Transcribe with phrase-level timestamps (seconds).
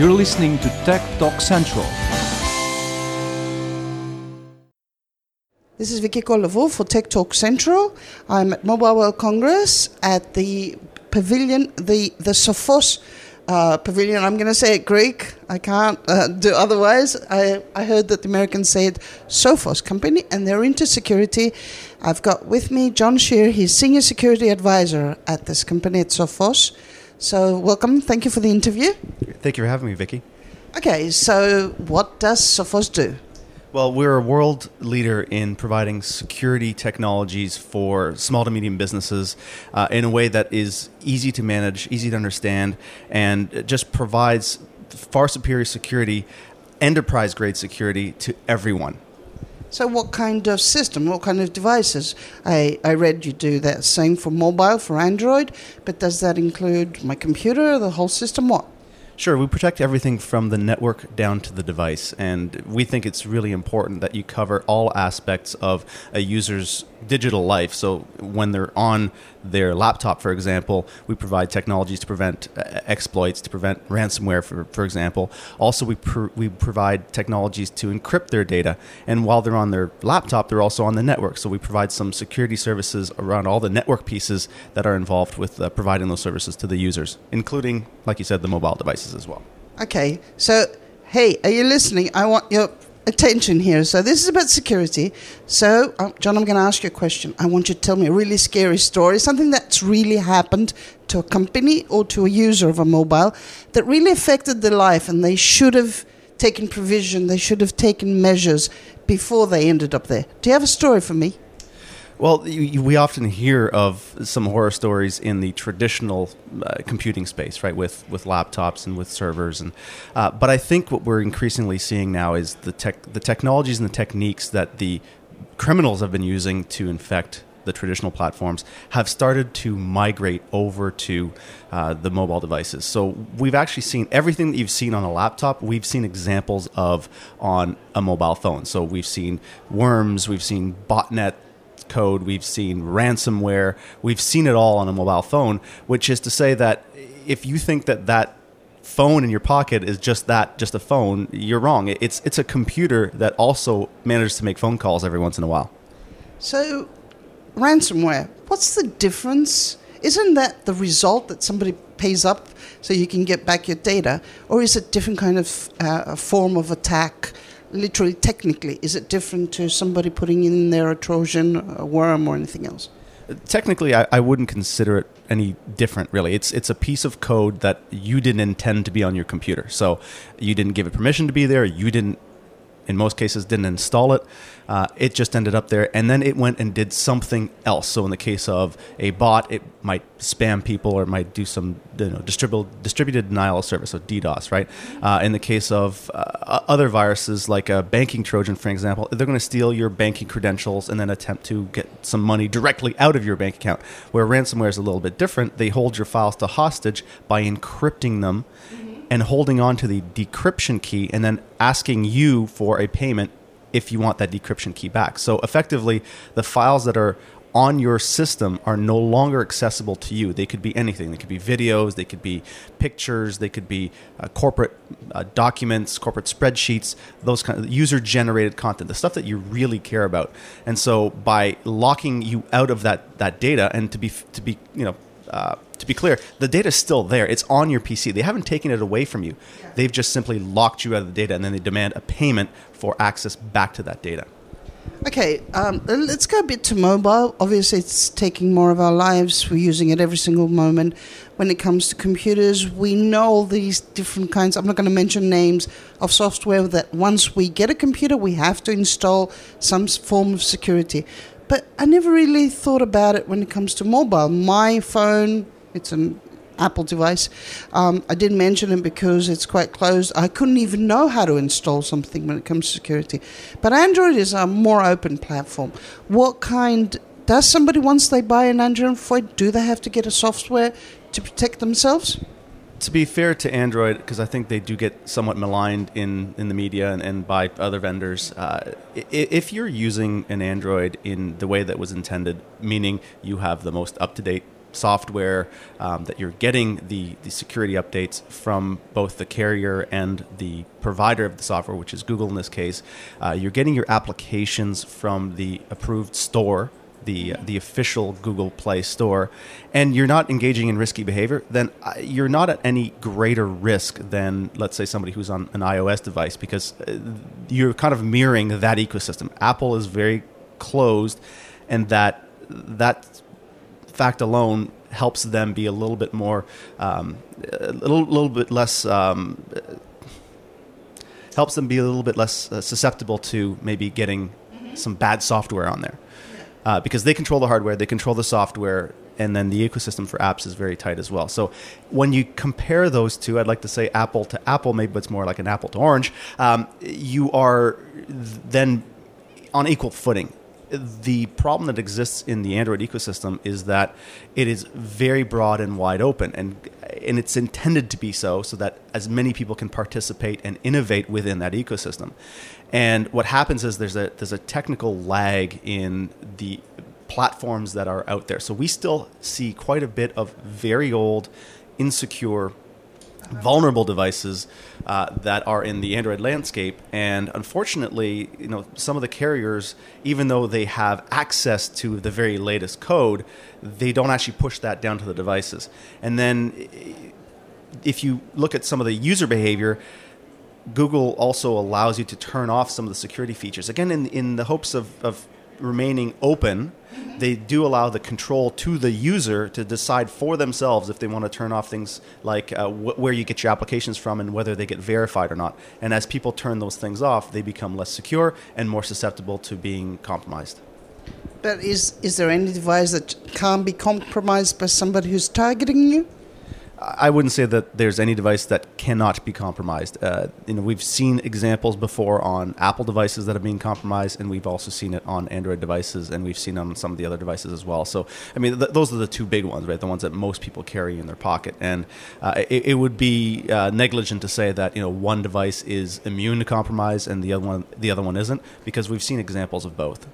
[0.00, 1.84] You're listening to Tech Talk Central.
[5.76, 7.94] This is Vicky Kolovou for Tech Talk Central.
[8.26, 10.78] I'm at Mobile World Congress at the
[11.10, 13.00] pavilion, the, the Sophos
[13.46, 14.24] uh, pavilion.
[14.24, 15.34] I'm going to say it Greek.
[15.50, 17.14] I can't uh, do otherwise.
[17.28, 21.52] I, I heard that the Americans said Sophos company and they're into security.
[22.00, 23.50] I've got with me John Shier.
[23.50, 26.74] He's senior security advisor at this company at Sophos.
[27.18, 28.00] So welcome.
[28.00, 28.94] Thank you for the interview.
[29.42, 30.22] Thank you for having me, Vicky.
[30.76, 33.16] Okay, so what does Sophos do?
[33.72, 39.36] Well, we're a world leader in providing security technologies for small to medium businesses
[39.72, 42.76] uh, in a way that is easy to manage, easy to understand,
[43.08, 44.58] and just provides
[44.88, 46.26] far superior security,
[46.80, 48.98] enterprise grade security to everyone.
[49.70, 52.16] So, what kind of system, what kind of devices?
[52.44, 55.52] I, I read you do that same for mobile, for Android,
[55.84, 58.48] but does that include my computer, the whole system?
[58.48, 58.66] What?
[59.20, 63.26] Sure, we protect everything from the network down to the device, and we think it's
[63.26, 67.72] really important that you cover all aspects of a user's digital life.
[67.74, 69.12] So when they're on
[69.42, 74.64] their laptop, for example, we provide technologies to prevent uh, exploits, to prevent ransomware, for,
[74.64, 75.30] for example.
[75.58, 78.76] Also, we, pr- we provide technologies to encrypt their data.
[79.06, 81.38] And while they're on their laptop, they're also on the network.
[81.38, 85.60] So we provide some security services around all the network pieces that are involved with
[85.60, 89.26] uh, providing those services to the users, including, like you said, the mobile devices as
[89.28, 89.42] well.
[89.80, 90.66] Okay, so
[91.04, 92.10] hey, are you listening?
[92.14, 92.70] I want your
[93.06, 93.82] attention here.
[93.84, 95.12] So this is about security.
[95.46, 97.34] So, um, John, I'm going to ask you a question.
[97.38, 100.72] I want you to tell me a really scary story, something that's really happened
[101.08, 103.34] to a company or to a user of a mobile
[103.72, 106.04] that really affected their life, and they should have
[106.38, 108.70] taken provision, they should have taken measures
[109.06, 110.24] before they ended up there.
[110.40, 111.34] Do you have a story for me?
[112.20, 116.28] Well, you, we often hear of some horror stories in the traditional
[116.62, 119.72] uh, computing space, right, with, with laptops and with servers, and
[120.14, 123.88] uh, but I think what we're increasingly seeing now is the tech, the technologies and
[123.88, 125.00] the techniques that the
[125.56, 131.32] criminals have been using to infect the traditional platforms have started to migrate over to
[131.72, 132.84] uh, the mobile devices.
[132.84, 137.08] So we've actually seen everything that you've seen on a laptop, we've seen examples of
[137.40, 138.66] on a mobile phone.
[138.66, 139.40] So we've seen
[139.70, 141.32] worms, we've seen botnet
[141.88, 146.30] code, we've seen ransomware, we've seen it all on a mobile phone, which is to
[146.30, 146.84] say that
[147.26, 148.36] if you think that that
[148.82, 151.88] phone in your pocket is just that, just a phone, you're wrong.
[151.88, 155.46] It's it's a computer that also manages to make phone calls every once in a
[155.46, 155.70] while.
[156.38, 156.88] So,
[157.56, 158.28] ransomware.
[158.48, 159.76] What's the difference?
[160.02, 162.48] Isn't that the result that somebody pays up
[162.80, 166.56] so you can get back your data, or is it different kind of uh, form
[166.56, 167.32] of attack?
[167.70, 172.36] Literally technically is it different to somebody putting in there a trojan a worm or
[172.36, 172.88] anything else?
[173.44, 176.34] Technically I, I, wouldn't consider it any different really.
[176.34, 179.68] It's it's a piece of code that you didn't intend to be on your computer.
[179.68, 180.00] So
[180.38, 182.18] you didn't give it permission to be there you didn't
[182.86, 184.22] in most cases didn't install it.
[184.68, 187.88] Uh, it just ended up there, and then it went and did something else.
[187.88, 191.44] So in the case of a bot, it might spam people or it might do
[191.44, 194.68] some you know, distributed distributed denial of service, so DDoS, right?
[195.02, 199.26] Uh, in the case of uh, other viruses like a banking Trojan, for example, they're
[199.26, 203.16] going to steal your banking credentials and then attempt to get some money directly out
[203.16, 203.82] of your bank account.
[204.12, 208.20] Where ransomware is a little bit different, they hold your files to hostage by encrypting
[208.20, 208.44] them.
[209.10, 213.32] And holding on to the decryption key and then asking you for a payment
[213.72, 215.18] if you want that decryption key back.
[215.18, 216.02] So effectively,
[216.34, 217.16] the files that are
[217.54, 220.32] on your system are no longer accessible to you.
[220.32, 221.10] They could be anything.
[221.10, 222.42] They could be videos, they could be
[222.78, 224.76] pictures, they could be uh, corporate
[225.12, 229.78] uh, documents, corporate spreadsheets, those kind of user generated content, the stuff that you really
[229.78, 230.32] care about.
[230.64, 234.58] And so by locking you out of that that data and to be to be,
[234.74, 234.94] you know,
[235.30, 237.26] uh, to be clear, the data is still there.
[237.26, 238.12] It's on your PC.
[238.12, 239.36] They haven't taken it away from you.
[239.76, 242.50] They've just simply locked you out of the data, and then they demand a payment
[242.72, 244.26] for access back to that data.
[245.06, 247.34] Okay, um, let's go a bit to mobile.
[247.40, 249.50] Obviously, it's taking more of our lives.
[249.50, 250.96] We're using it every single moment.
[251.36, 254.56] When it comes to computers, we know all these different kinds.
[254.56, 255.68] I'm not going to mention names
[256.02, 260.42] of software that once we get a computer, we have to install some form of
[260.42, 261.06] security.
[261.50, 264.28] But I never really thought about it when it comes to mobile.
[264.28, 266.20] My phone, it's an
[266.60, 267.28] Apple device.
[267.72, 270.12] Um, I didn't mention it because it's quite closed.
[270.14, 273.20] I couldn't even know how to install something when it comes to security.
[273.60, 275.72] But Android is a more open platform.
[276.06, 280.06] What kind does somebody once they buy an Android phone, do they have to get
[280.06, 280.72] a software
[281.10, 282.20] to protect themselves?
[282.80, 286.48] To be fair to Android, because I think they do get somewhat maligned in, in
[286.48, 291.46] the media and, and by other vendors, uh, if you're using an Android in the
[291.46, 294.42] way that was intended, meaning you have the most up to date
[294.72, 295.48] software,
[295.78, 301.24] um, that you're getting the, the security updates from both the carrier and the provider
[301.24, 302.82] of the software, which is Google in this case.
[303.20, 306.70] Uh, you're getting your applications from the approved store
[307.04, 309.30] the the official Google Play Store,
[309.72, 313.98] and you're not engaging in risky behavior, then uh, you're not at any greater risk
[313.98, 316.98] than let's say somebody who's on an iOS device because uh,
[317.48, 319.30] you're kind of mirroring that ecosystem.
[319.40, 320.22] Apple is very
[320.58, 321.20] closed,
[321.68, 323.22] and that that
[323.86, 326.44] fact alone helps them be a little bit more
[326.78, 327.16] um,
[327.60, 328.84] a little little bit less.
[328.84, 329.42] Um,
[331.36, 334.32] helps them be a little bit less uh, susceptible to maybe getting
[334.74, 335.96] some bad software on there
[336.64, 340.18] uh, because they control the hardware, they control the software, and then the ecosystem for
[340.18, 341.28] apps is very tight as well.
[341.28, 341.50] So
[341.90, 345.26] when you compare those two, I'd like to say apple to apple, maybe it's more
[345.26, 346.12] like an apple to orange.
[346.38, 347.76] Um, you are
[348.08, 348.82] then
[349.52, 350.32] on equal footing.
[350.70, 353.94] The problem that exists in the Android ecosystem is that
[354.36, 356.56] it is very broad and wide open, and
[357.06, 361.08] and it's intended to be so, so that as many people can participate and innovate
[361.08, 362.12] within that ecosystem.
[362.72, 366.60] And what happens is there's a there's a technical lag in the
[367.08, 368.38] platforms that are out there.
[368.38, 371.28] So we still see quite a bit of very old,
[371.76, 372.52] insecure,
[373.30, 374.46] vulnerable devices
[374.86, 376.80] uh, that are in the Android landscape.
[376.92, 379.74] And unfortunately, you know, some of the carriers,
[380.04, 383.24] even though they have access to the very latest code,
[383.62, 385.68] they don't actually push that down to the devices.
[386.02, 386.68] And then
[387.84, 389.78] if you look at some of the user behavior,
[390.74, 393.68] Google also allows you to turn off some of the security features.
[393.68, 395.26] Again, in, in the hopes of, of
[395.60, 396.72] remaining open,
[397.18, 401.24] they do allow the control to the user to decide for themselves if they want
[401.24, 404.54] to turn off things like uh, wh- where you get your applications from and whether
[404.56, 405.56] they get verified or not.
[405.80, 409.56] And as people turn those things off, they become less secure and more susceptible to
[409.56, 410.60] being compromised.
[411.42, 416.06] But is, is there any device that can't be compromised by somebody who's targeting you?
[416.80, 420.02] I wouldn't say that there's any device that cannot be compromised.
[420.02, 424.30] Uh, you know, we've seen examples before on Apple devices that have been compromised, and
[424.30, 427.18] we've also seen it on Android devices, and we've seen on some of the other
[427.18, 427.84] devices as well.
[427.84, 429.78] So, I mean, th- those are the two big ones, right?
[429.78, 431.84] The ones that most people carry in their pocket, and
[432.22, 436.00] uh, it, it, would be uh, negligent to say that you know one device is
[436.06, 439.66] immune to compromise and the other one the other one isn't, because we've seen examples
[439.66, 440.06] of both.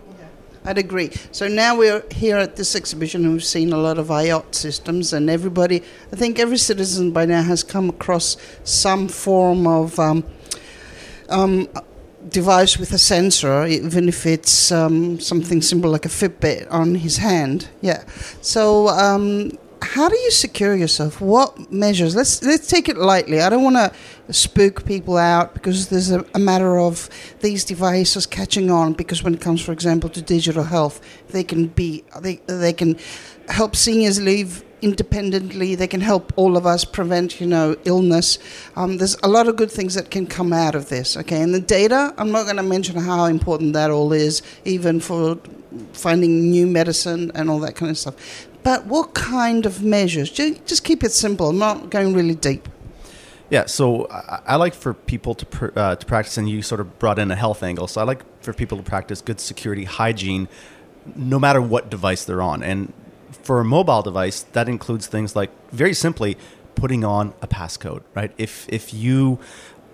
[0.67, 1.13] I'd agree.
[1.31, 5.13] So now we're here at this exhibition and we've seen a lot of IoT systems,
[5.13, 5.81] and everybody,
[6.13, 10.25] I think every citizen by now has come across some form of um,
[11.29, 11.69] um,
[12.29, 17.19] device with a sensor, even if it's um, something simple like a Fitbit on his
[17.19, 17.69] hand.
[17.81, 18.03] Yeah.
[18.43, 21.21] So um, how do you secure yourself?
[21.21, 22.15] What measures?
[22.15, 23.41] Let's let's take it lightly.
[23.41, 27.09] I don't want to spook people out because there's a, a, matter of
[27.41, 28.95] these devices catching on.
[28.95, 32.99] Because when it comes, for example, to digital health, they can be they they can
[33.49, 35.75] help seniors live independently.
[35.75, 38.39] They can help all of us prevent, you know, illness.
[38.77, 41.17] Um, there's a lot of good things that can come out of this.
[41.17, 42.15] Okay, and the data.
[42.19, 45.39] I'm not going to mention how important that all is, even for
[45.93, 48.15] finding new medicine and all that kind of stuff.
[48.67, 50.29] But what kind of measures?
[50.29, 51.51] Just keep it simple.
[51.51, 52.69] I'm not going really deep.
[53.49, 56.81] Yeah, so I, I like for people to pr- uh, to practice, and you sort
[56.81, 57.87] of brought in a health angle.
[57.87, 60.49] So I like for people to practice good security hygiene,
[61.15, 62.65] no matter what device they're on.
[62.65, 62.93] And
[63.31, 66.37] for a mobile device, that includes things like very simply
[66.75, 68.03] putting on a passcode.
[68.17, 68.33] Right?
[68.37, 69.39] If if you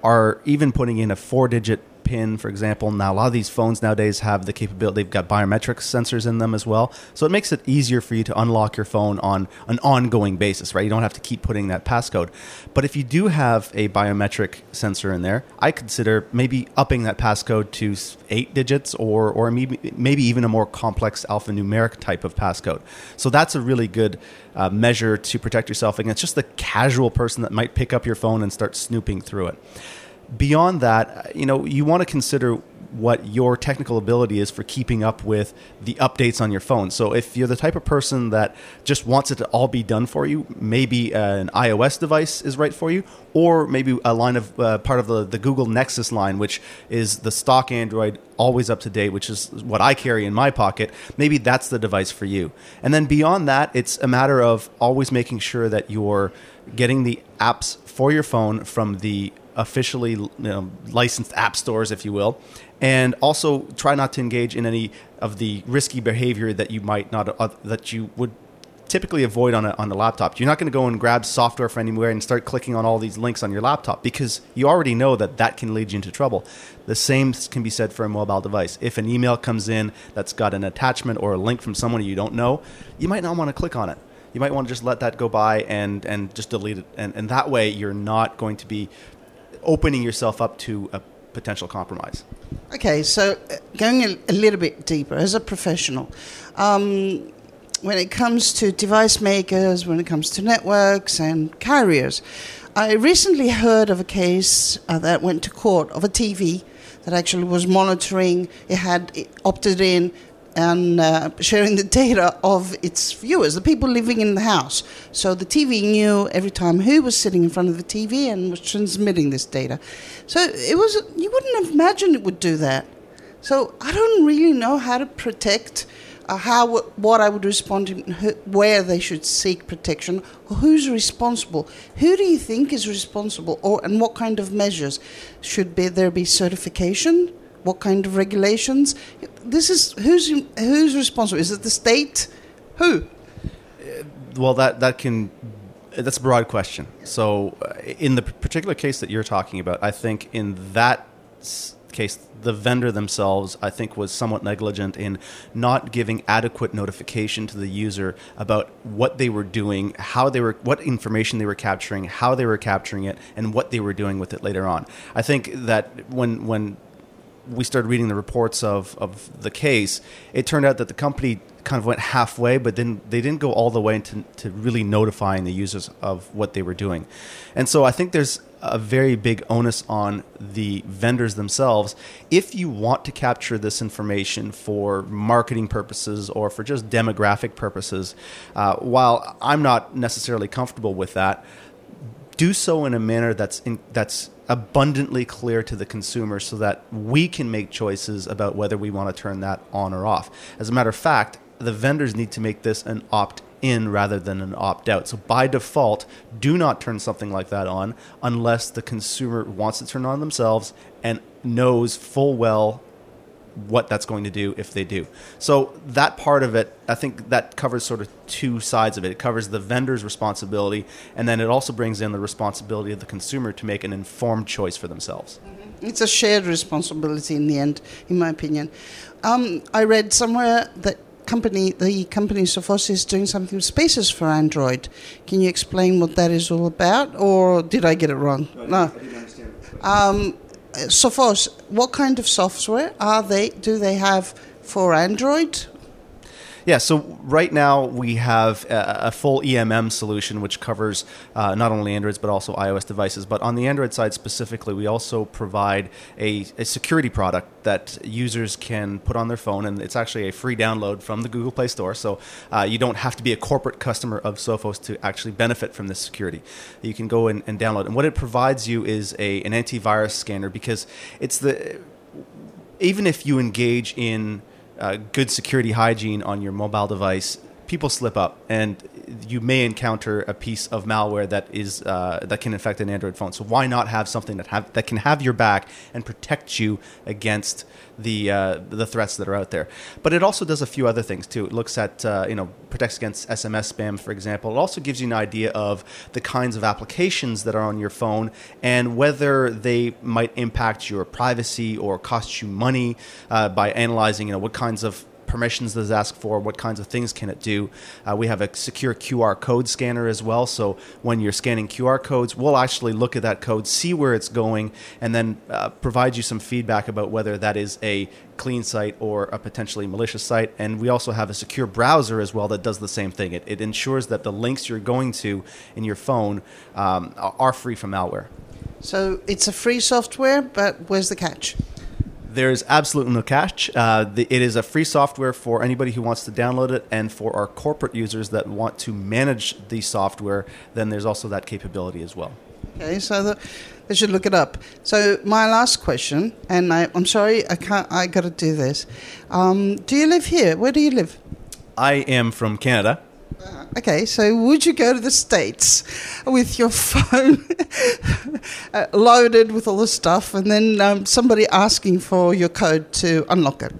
[0.03, 2.91] are even putting in a four digit pin, for example.
[2.91, 6.39] Now, a lot of these phones nowadays have the capability, they've got biometric sensors in
[6.39, 6.93] them as well.
[7.15, 10.75] So it makes it easier for you to unlock your phone on an ongoing basis,
[10.75, 10.83] right?
[10.83, 12.31] You don't have to keep putting that passcode.
[12.75, 17.19] But if you do have a biometric sensor in there, I consider maybe upping that
[17.19, 17.97] passcode to
[18.31, 22.83] eight digits or, or maybe, maybe even a more complex alphanumeric type of passcode.
[23.17, 24.19] So that's a really good
[24.55, 28.15] uh, measure to protect yourself against just the casual person that might pick up your
[28.15, 29.59] phone and start snooping through it
[30.37, 32.61] beyond that, you know, you want to consider
[32.93, 36.91] what your technical ability is for keeping up with the updates on your phone.
[36.91, 40.05] So if you're the type of person that just wants it to all be done
[40.07, 44.61] for you, maybe an iOS device is right for you, or maybe a line of
[44.61, 46.61] uh, part of the, the Google Nexus line, which
[46.91, 50.51] is the stock Android always up to date, which is what I carry in my
[50.51, 50.91] pocket.
[51.17, 52.53] Maybe that's the device for you.
[52.83, 56.31] And then beyond that, it's a matter of always making sure that you're
[56.77, 62.05] getting the apps for your phone from the officially you know, licensed app stores, if
[62.05, 62.39] you will,
[62.81, 64.91] and also try not to engage in any
[65.21, 68.33] of the risky behavior that you might not uh, that you would
[68.89, 70.39] typically avoid on a, on a laptop.
[70.39, 72.99] You're not going to go and grab software from anywhere and start clicking on all
[72.99, 76.11] these links on your laptop because you already know that that can lead you into
[76.11, 76.45] trouble.
[76.85, 78.77] The same can be said for a mobile device.
[78.83, 82.15] If an email comes in that's got an attachment or a link from someone you
[82.15, 82.61] don't know,
[82.99, 83.99] you might not want to click on it
[84.33, 87.15] you might want to just let that go by and and just delete it, and
[87.15, 88.89] and that way you're not going to be
[89.63, 91.01] opening yourself up to a
[91.33, 92.25] potential compromise.
[92.75, 96.11] Okay, so uh, going a, little bit deeper as a professional,
[96.57, 97.33] um,
[97.81, 102.23] when it comes to device makers, when it comes to networks and carriers,
[102.77, 106.65] I recently heard of a case uh, that went to court of a TV
[107.05, 108.49] that actually was monitoring.
[108.69, 110.13] It had it opted in
[110.57, 114.83] and uh, sharing the data of its viewers, the people living in the house.
[115.13, 118.51] So the TV knew every time who was sitting in front of the TV and
[118.51, 119.79] was transmitting this data.
[120.27, 122.87] So it was you wouldn't have imagined it would do that.
[123.41, 125.87] So I don't really know how to protect.
[126.29, 131.69] Uh, how what I would respond to, who, where they should seek protection, who's responsible.
[131.97, 135.01] Who do you think is responsible, or and what kind of measures
[135.41, 137.33] should be there be certification?
[137.63, 138.95] What kind of regulations?
[139.45, 140.29] This is who's
[140.59, 141.41] who's responsible?
[141.41, 142.29] Is it the state?
[142.77, 143.07] Who?
[144.37, 145.31] Well, that that can
[145.97, 146.87] that's a broad question.
[147.05, 151.07] So, uh, in the particular case that you're talking about, I think in that
[151.93, 155.19] case, the vendor themselves, I think, was somewhat negligent in
[155.55, 160.57] not giving adequate notification to the user about what they were doing, how they were,
[160.63, 164.19] what information they were capturing, how they were capturing it, and what they were doing
[164.19, 164.87] with it later on.
[165.15, 166.77] I think that when when
[167.51, 170.01] we started reading the reports of, of the case,
[170.33, 173.53] it turned out that the company kind of went halfway, but then they didn't go
[173.53, 177.07] all the way into to really notifying the users of what they were doing.
[177.55, 181.97] And so I think there's a very big onus on the vendors themselves
[182.31, 188.15] if you want to capture this information for marketing purposes or for just demographic purposes.
[188.55, 191.45] Uh, while I'm not necessarily comfortable with that,
[192.37, 196.85] do so in a manner that's in, that's abundantly clear to the consumer so that
[196.93, 200.31] we can make choices about whether we want to turn that on or off.
[200.59, 204.19] As a matter of fact, the vendors need to make this an opt in rather
[204.19, 205.07] than an opt out.
[205.07, 206.05] So by default,
[206.39, 210.75] do not turn something like that on unless the consumer wants to turn on themselves
[211.03, 212.83] and knows full well
[213.55, 215.07] what that's going to do if they do.
[215.39, 219.11] So that part of it, I think that covers sort of two sides of it.
[219.11, 220.85] It covers the vendor's responsibility,
[221.17, 224.47] and then it also brings in the responsibility of the consumer to make an informed
[224.47, 225.41] choice for themselves.
[225.81, 228.71] It's a shared responsibility in the end, in my opinion.
[229.23, 234.27] Um, I read somewhere that company, the company Sophos is doing something with Spaces for
[234.27, 234.89] Android.
[235.27, 238.49] Can you explain what that is all about, or did I get it wrong?
[238.69, 238.91] No.
[239.81, 240.37] Um,
[240.73, 243.51] Sophos, what kind of software are they?
[243.51, 245.67] Do they have for Android?
[246.65, 251.05] Yeah, so right now we have a, full EMM solution which covers
[251.35, 253.27] uh, not only Androids but also iOS devices.
[253.27, 258.57] But on the Android side specifically, we also provide a, a, security product that users
[258.57, 261.67] can put on their phone, and it's actually a free download from the Google Play
[261.67, 261.95] Store.
[261.95, 262.19] So
[262.51, 265.89] uh, you don't have to be a corporate customer of Sophos to actually benefit from
[265.89, 266.43] this security.
[266.81, 270.49] You can go and download, and what it provides you is a, an antivirus scanner
[270.49, 270.87] because
[271.21, 271.81] it's the
[272.81, 274.43] even if you engage in
[274.83, 278.77] uh, good security hygiene on your mobile device, people slip up, and
[279.29, 283.17] you may encounter a piece of malware that is uh, that can infect an Android
[283.17, 283.33] phone.
[283.33, 286.79] So why not have something that have that can have your back and protect you
[287.07, 287.65] against
[287.99, 289.69] the uh, the threats that are out there?
[290.03, 291.45] But it also does a few other things too.
[291.47, 294.53] It looks at uh, you know protects against SMS spam, for example.
[294.53, 297.91] It also gives you an idea of the kinds of applications that are on your
[297.91, 298.31] phone
[298.63, 302.97] and whether they might impact your privacy or cost you money
[303.31, 306.39] uh, by analyzing you know what kinds of permissions does it ask for?
[306.39, 307.71] What kinds of things can it do?
[308.07, 310.45] Uh, we have a secure QR code scanner as well.
[310.45, 314.29] So when you're scanning QR codes, we'll actually look at that code, see where it's
[314.29, 318.95] going, and then uh, provide you some feedback about whether that is a clean site
[319.01, 320.53] or a potentially malicious site.
[320.59, 323.33] And we also have a secure browser as well that does the same thing.
[323.33, 325.43] It, it ensures that the links you're going to
[325.75, 326.43] in your phone
[326.75, 328.27] um, are free from malware.
[328.83, 331.57] So it's a free software, but where's the catch?
[332.35, 333.71] There's absolutely no catch.
[333.75, 337.13] Uh, the, it is a free software for anybody who wants to download it, and
[337.13, 342.03] for our corporate users that want to manage the software, then there's also that capability
[342.03, 342.33] as well.
[342.77, 343.39] Okay, so the,
[343.89, 344.57] they should look it up.
[344.83, 347.91] So my last question, and I, am sorry, I can't.
[347.93, 348.87] I got to do this.
[349.31, 350.57] Um, do you live here?
[350.57, 351.19] Where do you live?
[351.77, 353.01] I am from Canada.
[353.77, 355.83] Okay, so would you go to the States
[356.27, 357.47] with your phone
[358.75, 363.25] uh, loaded with all the stuff and then um, somebody asking for your code to
[363.31, 363.73] unlock it?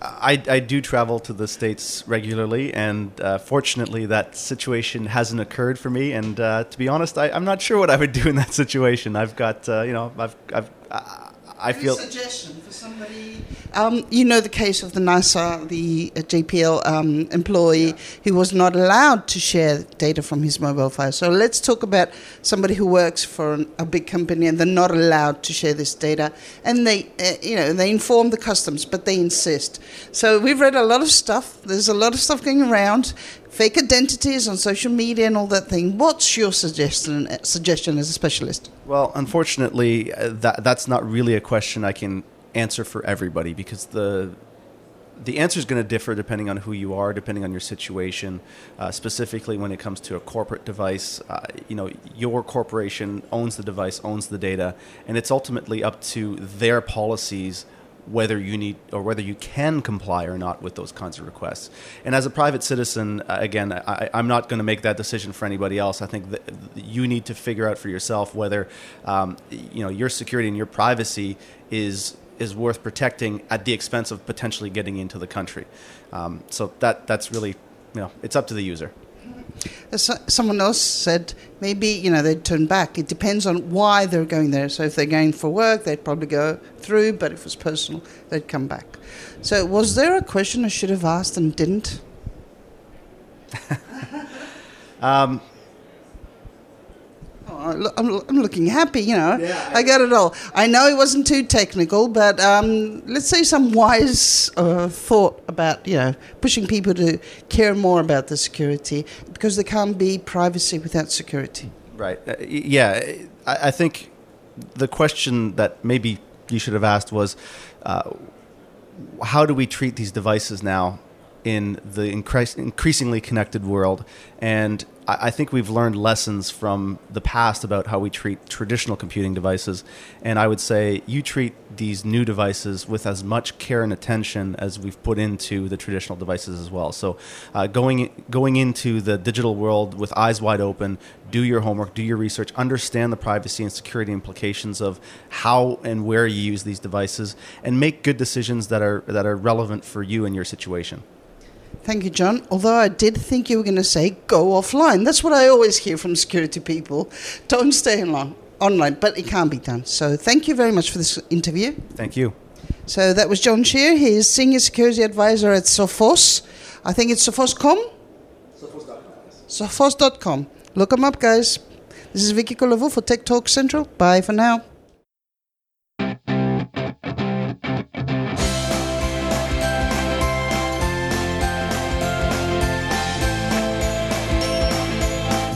[0.00, 5.78] I, I do travel to the States regularly, and uh, fortunately, that situation hasn't occurred
[5.78, 6.12] for me.
[6.12, 8.52] And uh, to be honest, I, am not sure what I would do in that
[8.62, 9.14] situation.
[9.14, 11.31] I've got, uh, you know, I've, I've, I
[11.70, 13.44] feel suggestion for somebody.
[13.74, 18.52] Um, you know the case of the NASA, the uh, JPL um, employee who was
[18.52, 21.12] not allowed to share data from his mobile phone.
[21.12, 22.10] So let's talk about
[22.42, 25.94] somebody who works for an, a big company and they're not allowed to share this
[25.94, 26.32] data,
[26.64, 29.80] and they, uh, you know, they inform the customs, but they insist.
[30.10, 31.62] So we've read a lot of stuff.
[31.62, 33.14] There's a lot of stuff going around.
[33.52, 35.98] Fake identities on social media and all that thing.
[35.98, 37.28] What's your suggestion?
[37.44, 38.70] Suggestion as a specialist?
[38.86, 43.84] Well, unfortunately, uh, that that's not really a question I can answer for everybody because
[43.86, 44.30] the
[45.22, 48.40] the answer is going to differ depending on who you are, depending on your situation.
[48.78, 53.56] Uh, specifically, when it comes to a corporate device, uh, you know, your corporation owns
[53.56, 54.74] the device, owns the data,
[55.06, 57.66] and it's ultimately up to their policies
[58.06, 61.70] whether you need or whether you can comply or not with those kinds of requests.
[62.04, 65.32] And as a private citizen, uh, again, I, am not going to make that decision
[65.32, 66.02] for anybody else.
[66.02, 66.42] I think that
[66.74, 68.68] you need to figure out for yourself whether
[69.04, 71.36] um, you know your security and your privacy
[71.70, 75.64] is is worth protecting at the expense of potentially getting into the country.
[76.12, 77.50] Um, so that that's really
[77.94, 78.92] you know it's up to the user.
[79.90, 82.98] As someone else said, maybe you know they'd turn back.
[82.98, 84.68] It depends on why they're going there.
[84.68, 87.14] So if they're going for work, they'd probably go through.
[87.14, 88.86] But if it was personal, they'd come back.
[89.42, 92.00] So was there a question I should have asked and didn't?
[95.02, 95.40] um,
[97.62, 97.86] I'm,
[98.28, 99.36] I'm looking happy, you know.
[99.36, 100.34] Yeah, I, I got it all.
[100.54, 105.86] I know it wasn't too technical, but um, let's say some wise uh, thought about,
[105.86, 107.18] you know, pushing people to
[107.48, 111.70] care more about the security because there can't be privacy without security.
[111.96, 112.18] Right.
[112.26, 112.90] Uh, yeah.
[113.46, 114.10] I, I, think
[114.74, 116.18] the question that maybe
[116.48, 117.36] you should have asked was
[117.84, 118.10] uh,
[119.22, 120.98] how do we treat these devices now
[121.44, 124.04] in the increasingly connected world?
[124.40, 129.34] And I think we've learned lessons from the past about how we treat traditional computing
[129.34, 129.82] devices.
[130.22, 134.54] And I would say you treat these new devices with as much care and attention
[134.56, 136.92] as we've put into the traditional devices as well.
[136.92, 137.16] So,
[137.52, 140.98] uh, going going into the digital world with eyes wide open,
[141.32, 145.00] do your homework, do your research, understand the privacy and security implications of
[145.30, 149.36] how and where you use these devices, and make good decisions that are that are
[149.36, 151.02] relevant for you and your situation.
[151.84, 152.46] Thank you, John.
[152.50, 155.04] Although I did think you were going to say go offline.
[155.04, 157.10] That's what I always hear from security people.
[157.48, 159.84] Don't stay long, online, but it can't be done.
[159.84, 161.72] So thank you very much for this interview.
[161.94, 162.34] Thank you.
[162.86, 163.96] So that was John Shier.
[163.96, 166.42] He is Senior Security Advisor at Sophos.
[166.84, 167.78] I think it's Sophos.com?
[168.60, 169.02] Sophos.com.
[169.48, 170.46] Sophos.com.
[170.74, 171.58] Look them up, guys.
[172.12, 173.84] This is Vicky Kolovou for Tech Talk Central.
[173.98, 174.62] Bye for now.